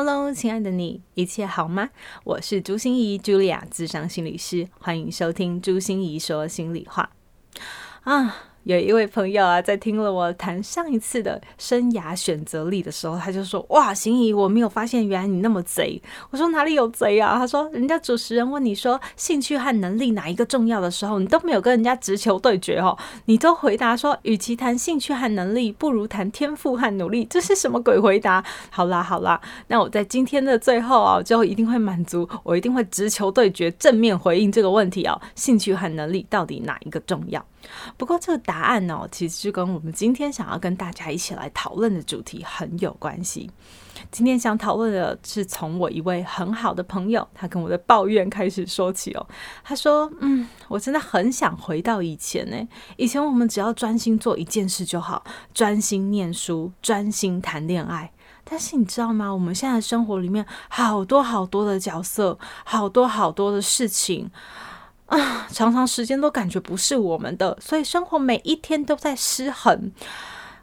[0.00, 1.90] Hello，亲爱的你，一切好吗？
[2.22, 7.10] 我是朱心怡朱莉亚，智商心理师，欢迎收听朱心怡说心里话
[8.04, 8.47] 啊。
[8.68, 22.94] 有一位朋友啊，在听了我谈上一次的生涯选择力的时候，他就说：“哇，心仪，我没有发现原来你那么贼。”我说：“哪里有贼啊？”他说：“人家主持人问你说兴趣和能力哪一个重要的时候，你都没有跟人家直球对决哦，
[23.24, 27.24] 你都回答说，与其谈兴趣和能力，不如谈天赋和努力。
[27.24, 28.44] 这是什么鬼回答？
[28.68, 35.18] 好啦好啦，那我在今天的最后啊，最后一定会满足，我一定会直球对决，正面回应这个问题哦。
[35.34, 37.42] 兴趣和能力到底哪一个重要？”
[37.98, 43.48] 不过这个答答案呢，其实就跟我们今天想要跟大家一起来讨论的主题很有关系。
[44.10, 49.24] 今天想讨论的是从我一位很好的朋友，他跟我的抱怨开始说起哦。
[49.62, 52.56] 他说：“嗯，我真的很想回到以前呢。
[52.96, 55.22] 以前我们只要专心做一件事就好，
[55.54, 58.10] 专心念书，专心谈恋爱。
[58.42, 59.32] 但是你知道吗？
[59.32, 64.28] 我们现在生活里面好多好多的角色，好多好多的事情。”
[65.08, 69.90] 啊，常常时间都感觉不是我们的，所以生活每一天都在失衡。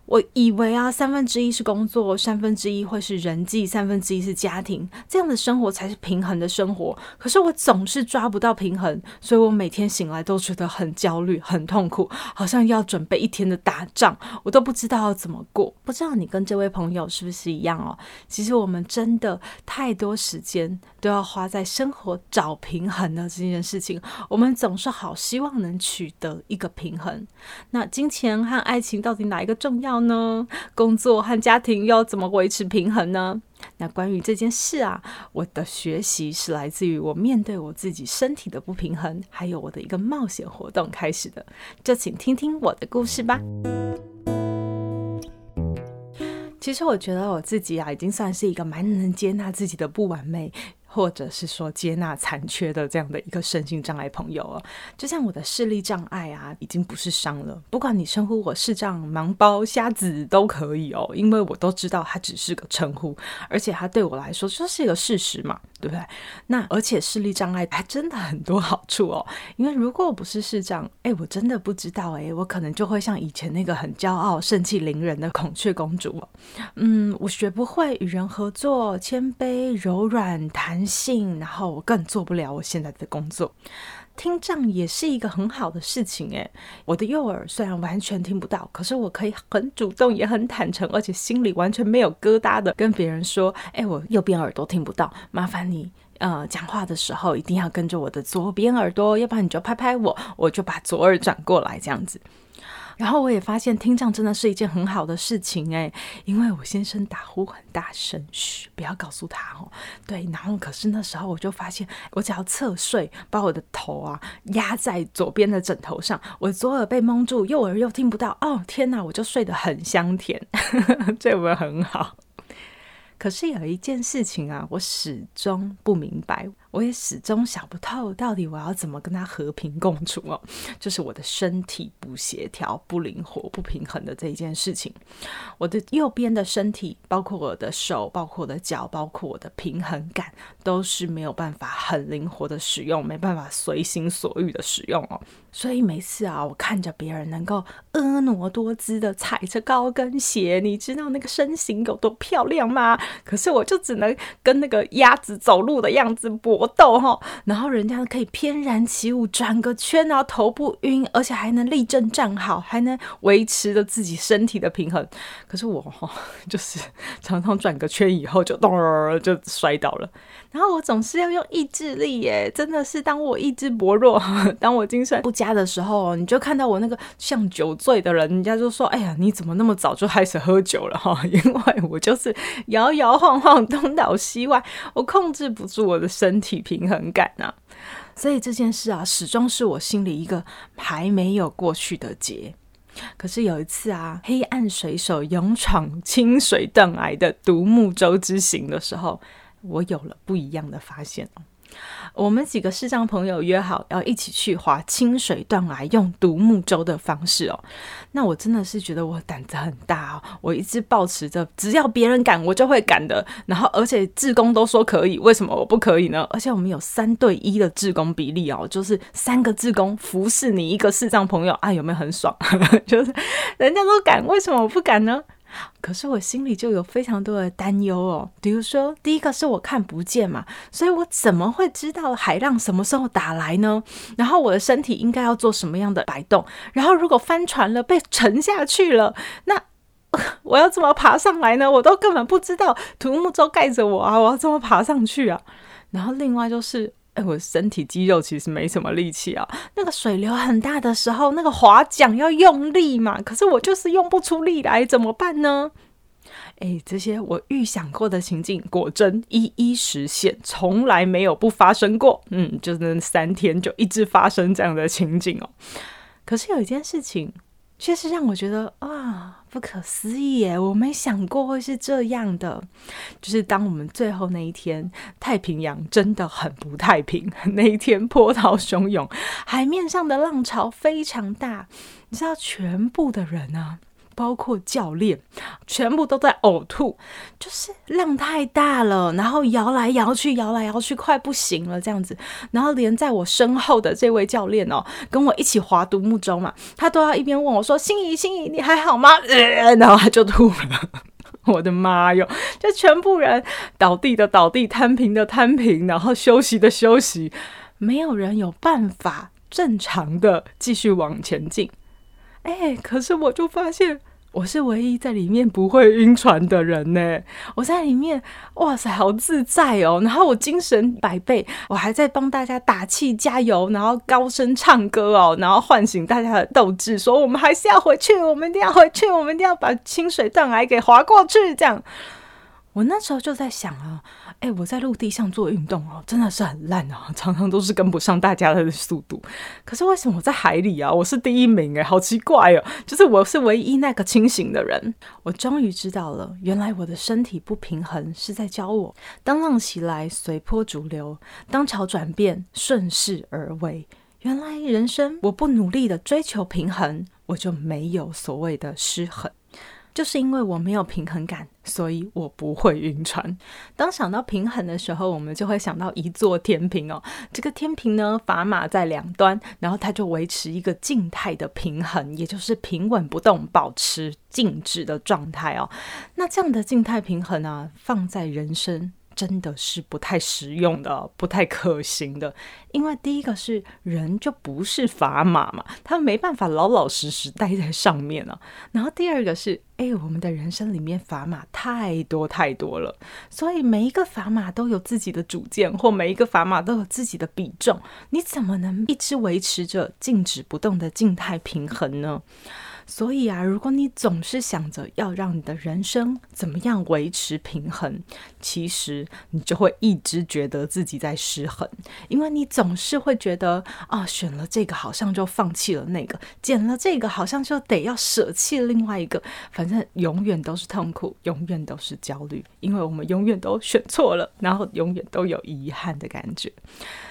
[0.06, 6.96] 我以为啊，三分之一是工作，三分之一会是人际，三分之一是家庭，这样的生活才是平衡的生活。
[7.18, 15.74] 可是我总是抓不到平衡，所以我每天醒来都觉得很焦虑、很痛苦，好像要准备一天的打仗，我都不知道要怎么过。
[15.84, 17.98] 不知道你跟这位朋友是不是一样哦？
[18.28, 27.26] 其实我们真的太多时间都要花在生活找平衡的这件事情，我们总是好希望能取得一个平衡。
[27.72, 30.48] 那金钱和爱情到底哪一个重要呢？
[30.74, 33.42] 工作和家庭要怎么维持平衡呢？
[33.78, 35.02] 那关于这件事啊，
[35.32, 41.46] 我的学习是来自于我面对我自己身体的不平衡，还有我的一个冒险活动开始的。
[41.84, 43.40] 就请听听我的故事吧。
[46.60, 50.52] 其实我觉得我自己啊，已经算是一个蛮能接纳自己的不完美。
[50.96, 54.64] 或者是说接纳残缺的这样的一个身心障碍朋友哦，
[54.98, 57.62] 就像我的视力障碍啊，已经不是伤了。
[57.70, 63.14] 不管你称呼我视障、盲包、瞎子都可以哦，因为我都知道它只是个称呼，
[63.50, 66.02] 而且它对我来说就是一个事实嘛，对不对？
[66.48, 76.30] 那而且视力障碍还真的很多好处哦，因为如果我不是视障，哎，我真的不知道哎，我可能就会像以前那个很骄傲、盛气凌人的孔雀公主哦。
[76.76, 80.85] 嗯，我学不会与人合作，谦卑、柔软、弹。
[80.86, 83.52] 性，然后我更做不了我现在的工作。
[84.16, 86.50] 听障也是一个很好的事情诶，
[86.86, 102.22] 我的右耳虽然完全听不到，可是我可以很主动，也很坦诚，而且心里完全没有疙瘩的跟别人说：“哎，我右边耳朵听不到，麻烦你呃讲话的时候一定要跟着我的左边耳朵，要不然你就拍拍我，我就把左耳转过来这样子。”
[102.98, 105.92] 然后我也发现听障真的是一件很好的事情诶，
[106.26, 109.72] 因为我先生打呼很大声，嘘，不要告诉他哦。
[110.06, 114.20] 对，然后可是那时候我就发现，我只要侧睡，把我的头啊
[114.54, 120.42] 压在左边的枕头上，我左耳被蒙住，右耳又听不到，哦天哪，我就睡得很香甜，
[121.20, 122.16] 这有没有很好？
[123.18, 126.50] 可是有一件事情啊，我始终不明白。
[126.76, 130.38] 我也始终想不透，到底我要怎么跟他和平共处哦？
[130.78, 134.94] 就是我的身体不协调、不灵活、不平衡的这一件事情。
[135.58, 140.30] 我的右边的身体，包括我的手、包括我的脚、包括我的平衡感，
[140.64, 145.22] 都是没有办法很灵活的使用，没办法随心所欲的使用哦。
[145.54, 153.00] 所以每次啊，我看着别人能够婀娜多姿的踩着高跟鞋，你知道那个身形有多漂亮吗？
[153.24, 165.08] 可是我就只能跟那个鸭子走路的样子搏斗哈，然后人家可以翩然起舞，转个圈，然后头不晕，而且还能立正站好，还能维持着自己身体的平衡。
[165.48, 166.10] 可是我哈，
[166.50, 166.80] 就是
[167.22, 168.72] 常常转个圈以后就咚
[169.22, 170.10] 就摔倒了。
[170.56, 174.18] 然后我总是要用意志力耶，真的是当我意志薄弱，
[174.58, 182.34] 当我精神不佳的时候，你就看到我那个像酒醉的人，人家就说：“哎呀，你怎么那么早就开始喝酒了？”哈， 因为我就是
[182.68, 184.64] 摇摇晃晃，东倒西歪，
[184.94, 187.54] 我控制不住我的身体平衡感啊。
[188.16, 190.42] 所以这件事啊，始终是我心里一个
[190.78, 192.56] 还没有过去的结。
[193.18, 199.20] 可是有一次啊，黑暗水手勇闯清水断崖的独木舟之行的时候。
[199.68, 201.28] 我有了不一样的发现，
[202.14, 207.60] 我们几个视障朋友约好要一起去划清水断崖，用独木舟的方式哦。
[208.12, 213.26] 那我真的是觉得我胆子很大哦，我一直保持着只要别人敢，我就会敢的。
[213.46, 216.26] 然后而且志工都说可以，为什么我不可以呢？
[216.30, 222.34] 而且我们有三对一的志工比例哦，就是三个志工服侍你一个视障朋友啊，有没有很爽？
[222.86, 223.14] 就是
[223.58, 225.22] 人家都敢，为什么我不敢呢？
[225.82, 233.84] 可是我心里就有非常多的担忧哦，比如说，第一个是我看不见嘛，所以我怎么会知道海浪什么时候打来呢？
[234.18, 236.46] 然后我的身体应该要做什么样的摆动？
[236.74, 239.14] 然后如果翻船了，被沉下去了，
[239.46, 239.62] 那
[240.44, 241.70] 我要怎么爬上来呢？
[241.70, 245.42] 我都根本不知道，独木舟盖着我啊，我要怎么爬上去啊？
[245.92, 246.94] 然后另外就是。
[247.16, 249.48] 哎，我身体肌肉其实没什么力气啊。
[249.76, 255.72] 那个水流很大的时候，那个划桨要用力嘛，可是我就是用不出力来，怎么办呢？
[256.60, 262.22] 哎，这些我预想过的情境，果真一一实现，从来没有不发生过。
[262.30, 265.50] 嗯，就是那三天就一直发生这样的情景哦。
[266.24, 267.34] 可是有一件事情。
[267.78, 270.60] 确实让我觉得啊，不可思议耶！
[270.60, 272.62] 我没想过会是这样的。
[273.22, 277.32] 就是当我们最后那一天，太平洋真的很不太平。
[277.56, 279.10] 那一天波涛汹涌，
[279.46, 281.70] 海面上的浪潮非常大，
[282.10, 283.80] 你知道，全部的人啊。
[284.16, 285.20] 包括教练，
[285.68, 286.98] 全部都在呕吐，
[287.38, 292.18] 就是浪太大了，然后摇来摇去，摇来摇去，快不行了这样子。
[292.52, 300.56] 然后连在我身后的这位教练哦，跟我一起划独木舟嘛，他都要一边问我说：“心怡，心怡，你还好吗？”呃， 然后他就吐了。
[301.46, 302.28] 我的妈哟！
[302.60, 303.44] 就全部人
[303.78, 307.32] 倒地的倒地，摊平的摊平，然后休息的休息，
[307.78, 311.70] 没有人有办法正常的继续往前进。
[312.46, 314.00] 哎，可是我就发现
[314.32, 317.20] 我是唯一在里面不会晕船的人呢。
[317.56, 318.22] 我在里面，
[318.56, 320.00] 哇塞，好自在哦。
[320.04, 331.82] 然后我精神百倍，我还在帮大家打气加油，然后高声唱歌哦，然后唤醒大家的斗志，说我们还是要回去，我们一定要回去，我们一定要把清水断崖给划过去，这样。
[332.76, 334.04] 我那时候就在想啊，
[334.42, 339.22] 哎，我在陆地上做运动哦，真的是很烂啊，常常都是跟不上大家的速度。
[339.64, 341.80] 可是为什么我在海里啊，我是第一名？
[341.80, 344.94] 哎，好奇怪哦，就是我是唯一那个清醒的人。
[345.24, 348.94] 我终于知道了，原来我的身体不平衡是在教我：
[349.24, 351.18] 当浪起来随波逐流，
[351.50, 353.88] 当潮转变顺势而为。
[354.20, 359.32] 原来人生我不努力的追求平衡，我就没有所谓的失衡。
[359.96, 363.38] 就是因为我没有平衡感，所以我不会晕船。
[363.76, 367.02] 当想到平衡的时候，我们就会想到一座天平哦。
[367.32, 375.70] 这个天平呢，砝码在两端，然后它就维持一个静态的平衡，也就是平稳不动，保持静止的状态哦。
[376.16, 378.92] 那这样的静态平衡呢，放在人生。
[379.16, 382.34] 真的是不太实用的，不太可行的。
[382.72, 388.40] 因为第一个是人就不是砝码嘛，他没办法老老实实待在上面啊。
[388.72, 392.94] 然后第二个是，哎，我们的人生里面砝码太多太多了，
[393.30, 402.22] 所以每一个砝码都有自己的主见，或每一个砝码都有自己的比重，你怎么能一直维持着静止不动的静态平衡呢？
[402.86, 408.02] 所以啊，如果你总是想着要让你的人生怎么样维持平衡，
[408.40, 411.68] 其实你就会一直觉得自己在失衡，
[412.08, 426.52] 因为你总是会觉得啊，选了这个好像就放弃了那个，捡了这个好像就得要舍弃另外一个，反正永远都是痛苦，永远都是焦虑，因为我们永远都选错了，然后永远都有遗憾的感觉。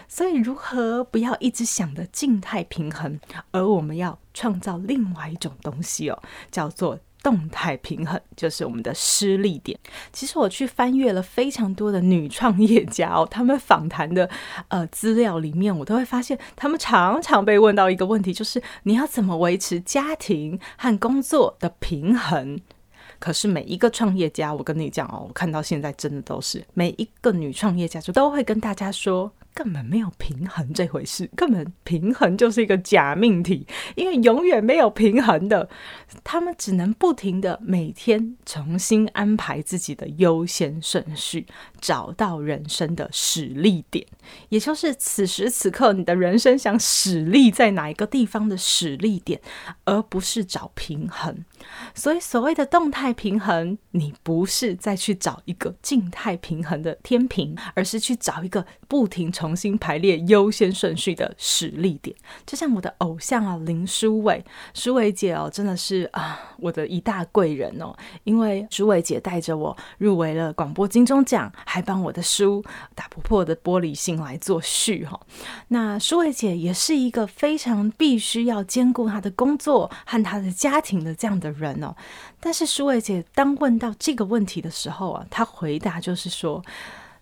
[0.07, 3.19] 所以，如何不要一直想着静态平衡，
[3.51, 9.79] 而我们要创造另外一种东西哦，叫做动态平衡，就是我们的失力点。
[10.13, 14.29] 其实我去翻阅了非常多的女创业家哦，他们访谈的
[14.69, 22.61] 呃资料里面，我都会发现他们常常被问到一个问题，就是你要怎么维持家庭和工作的平衡？
[23.19, 29.33] 可是每一个创业家，我跟你讲哦，我看到现在真的都是每一个女创业家就都会跟大家说。
[29.55, 35.69] 根本没有平衡这回事，根本平衡就是一个假命题，因为永远没有平衡的。
[36.25, 41.47] 他们只能不停的每天重新安排自己的优先顺序，
[41.85, 44.07] 找到人生的使力点，
[44.49, 49.41] 也就是此时此刻你的人生想使力在哪一个地方的使力点，
[49.85, 51.45] 而不是找平衡。
[51.95, 59.55] 所以所谓的动态平衡，你不是再去找一个静态平衡的天平，而是去找一个不停重。
[59.55, 62.15] 新排列优先顺序的使力点，
[62.45, 67.95] 就像我的偶像啊，林书伟，书伟姐哦，真的是啊，我的一大贵人哦。
[68.25, 72.65] 因为书伟姐带着我入围了广播金钟奖，还帮我的书
[72.95, 75.19] 打不破的玻璃心来做序哈。
[75.69, 81.97] 那舒伟姐也是一个非常必须要兼顾她的工作和她的家庭的这样的人哦。
[82.39, 86.63] 但是舒伟姐当问到这个问题的时候啊，她回答就是说：“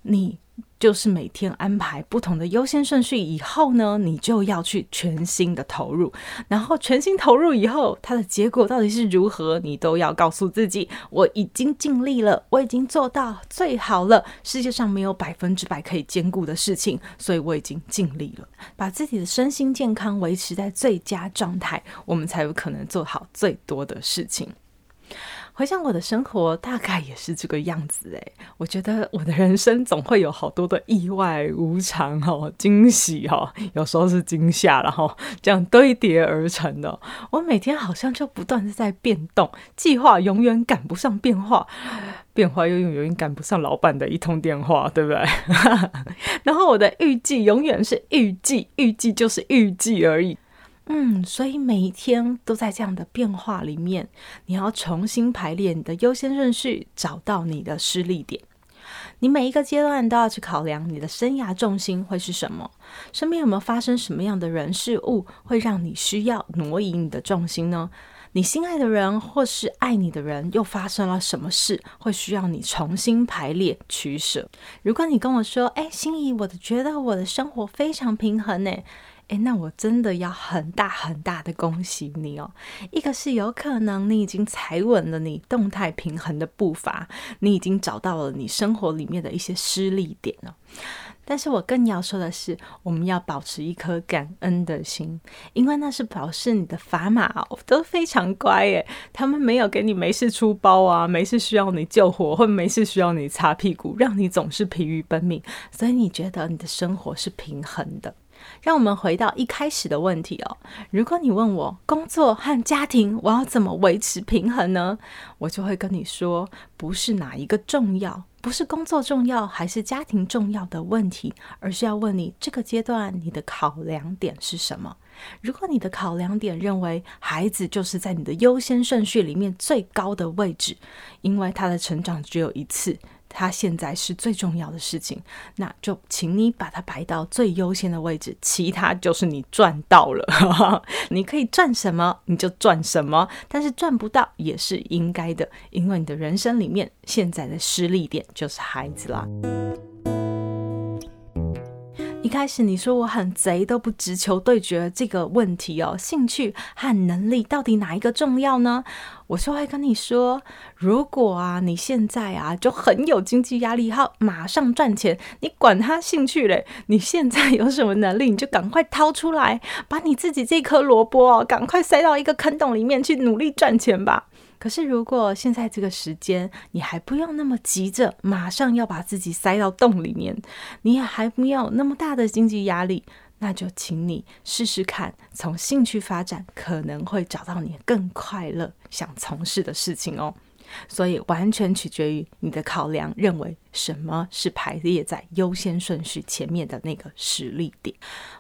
[0.03, 0.39] 你。”
[0.79, 6.13] 就是每天安排不同的优先顺序以后呢，你就要去全心的投入，
[6.49, 14.25] 然后全心投入以后，它的结果到底是如何，你都要告诉自己，我已经尽力了，我已经做到最好了。
[14.43, 24.49] 世界上没有百分之百可以兼顾的事情，所以我已经尽力了，把自己的身心健康维持在最佳状态，我们才有可能做好最多的事情。
[25.63, 28.33] 回想我的生活，大概也是这个样子诶。
[28.57, 36.99] 我觉得我的人生总会有好多的意外、无常、哈惊喜、哈， 有时候是惊吓，然后这样堆叠而成的。
[37.31, 41.65] 我每天好像就不断的在变动，计划永远赶不上变化，
[42.35, 45.25] 变化又永远赶不上老板的一通电话，对不对？
[46.43, 50.37] 然后我的预计永远是预计，预计就是预计而已。
[50.87, 54.09] 嗯，所以每一天都在这样的变化里面，
[54.47, 58.43] 你要重新排列你的优先顺序，找到你的失力点。
[59.21, 62.69] 你每一个阶段都要去考量你的生涯重心会是什么，
[63.13, 67.89] 身边有没有发生什么样的人事物，会让你需要挪移你的重心呢？
[68.33, 74.49] 你心爱的人或是爱你的人又发生了什么事，会需要你重新排列取舍？
[74.83, 78.75] 如果你跟我说，哎，心怡，我的觉得我的生活非常平衡呢。
[79.29, 82.51] 诶，那我真的要很大很大的恭喜你哦！
[82.91, 90.55] 一个是有可能你已经踩稳了你动态平衡的步伐，你已经找到了你生活里面的一些施力点了。
[91.25, 95.19] 但是我更要说的是，我们要保持一颗感恩的心，
[95.55, 108.15] 因为那是表示你的砝码哦都非常乖耶，他们没有给你没事出包啊，没事需要你救火，或没事需要你擦屁股，让你总是疲于奔命，所以你觉得你的生活是平衡的。
[108.63, 110.57] 让我们回到一开始的问题哦。
[110.91, 114.99] 如果你问我工作和家庭，我要怎么维持平衡呢？
[115.39, 124.97] 我就会跟你说，不是哪一个重要，不是工作重要还是家庭重要的问题，而是要问你这个阶段你的考量点是什么。
[125.41, 130.77] 如果你的考量点认为孩子就是在你的优先顺序里面最高的位置，
[131.21, 132.99] 因为他的成长只有一次。
[133.33, 135.21] 他现在是最重要的事情，
[135.57, 140.25] 那就请你把它摆到最优先的位置，其他就是你赚到了，
[141.11, 149.27] 你可以赚什么你就赚什么，但是赚不到也是应该的，因为你的人生里面现在的失利点就是孩子啦。
[152.23, 158.85] 一开始你说我很贼，都不直球对决这个问题哦，兴趣和能力到底哪一个重要呢？
[159.27, 160.41] 我就会跟你说，
[160.77, 174.29] 如果啊你现在啊就很有经济压力，好马上赚钱，你管他兴趣嘞，你现在有什么能力，你就赶快掏出来，把你自己这颗萝卜哦，赶快塞到一个坑洞里面去努力赚钱吧。
[174.63, 180.41] 可是，如果现在这个时间，你还不要那么急着，马上要把自己塞到洞里面，
[180.83, 183.03] 你也还不要那么大的经济压力，
[183.41, 190.33] 那就请你试试看，从兴趣发展，可能会找到你更快乐想从事的事情哦。
[190.87, 197.95] 所以，完全取决于你的考量，认为什么是排列在优先顺序前面的那个实力点。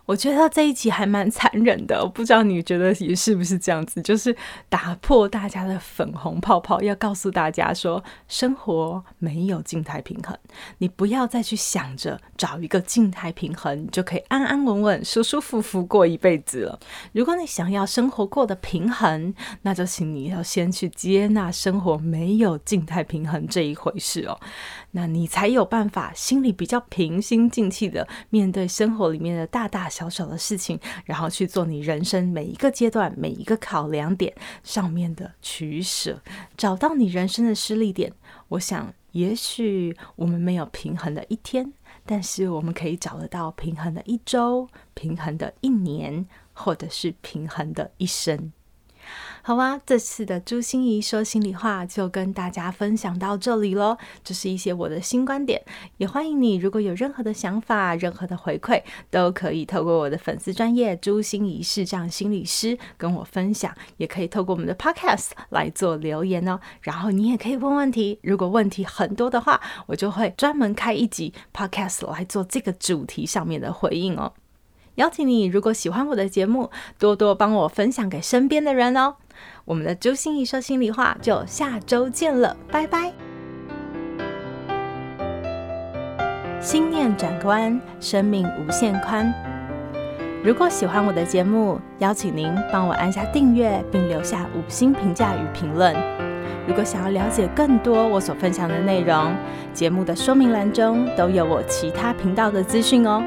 [0.04, 4.02] 我觉得这一集还蛮残忍的，我不知道你觉得也是不是这样子？
[4.02, 4.34] 就是
[4.68, 10.36] 打破大家的粉红泡泡，要告诉大家说，生活没有静态平衡，
[10.78, 16.78] 你不要再去想着找一个静态平衡，你就可以安安稳稳、舒舒服服过一辈子了。
[17.12, 24.38] 如果你想要生活过得平衡，那就请你要先去接纳生活没有静态平衡这一回事哦。
[24.92, 36.22] 那你才有办法心里比较平心静气的面对生活里面的大大小小的事情，然后去做你人生每一个阶段每一个考量点上面的取舍，
[36.56, 38.12] 找到你人生的失力点。
[38.48, 41.72] 我想，也许我们没有平衡的一天，
[42.04, 48.52] 但是我们可以找得到平衡的一周、平衡的一年，或者是平衡的一生。
[49.42, 53.96] 好啊，这次的朱心仪说心里话就跟大家分享到这里喽。
[54.22, 55.60] 这是一些我的新观点，
[55.96, 66.60] 也欢迎你，如果有任何的想法、任何的回馈，都可以透过我的粉丝专业朱心仪视障心理师跟我分享，也可以透过我们的 Podcast 来做留言哦。
[66.82, 74.32] 然后你也可以问问题，如果问题很多的话，我就会专门开一集 Podcast 来做这个主题上面的回应哦。
[74.96, 79.14] 邀请你，如果喜欢我的节目，多多帮我分享给身边的人哦。
[79.64, 83.12] 我们的朱心怡说心里话，就下周见了，拜拜。
[86.60, 89.32] 心念转关，生命无限宽。
[90.44, 95.96] 如果喜欢我的节目，邀请您帮我按下订阅，并留下五星评价与评论。
[96.68, 99.34] 如果想要了解更多我所分享的内容，
[99.72, 103.22] 节目的说明栏中都有我其他频道的资讯哦。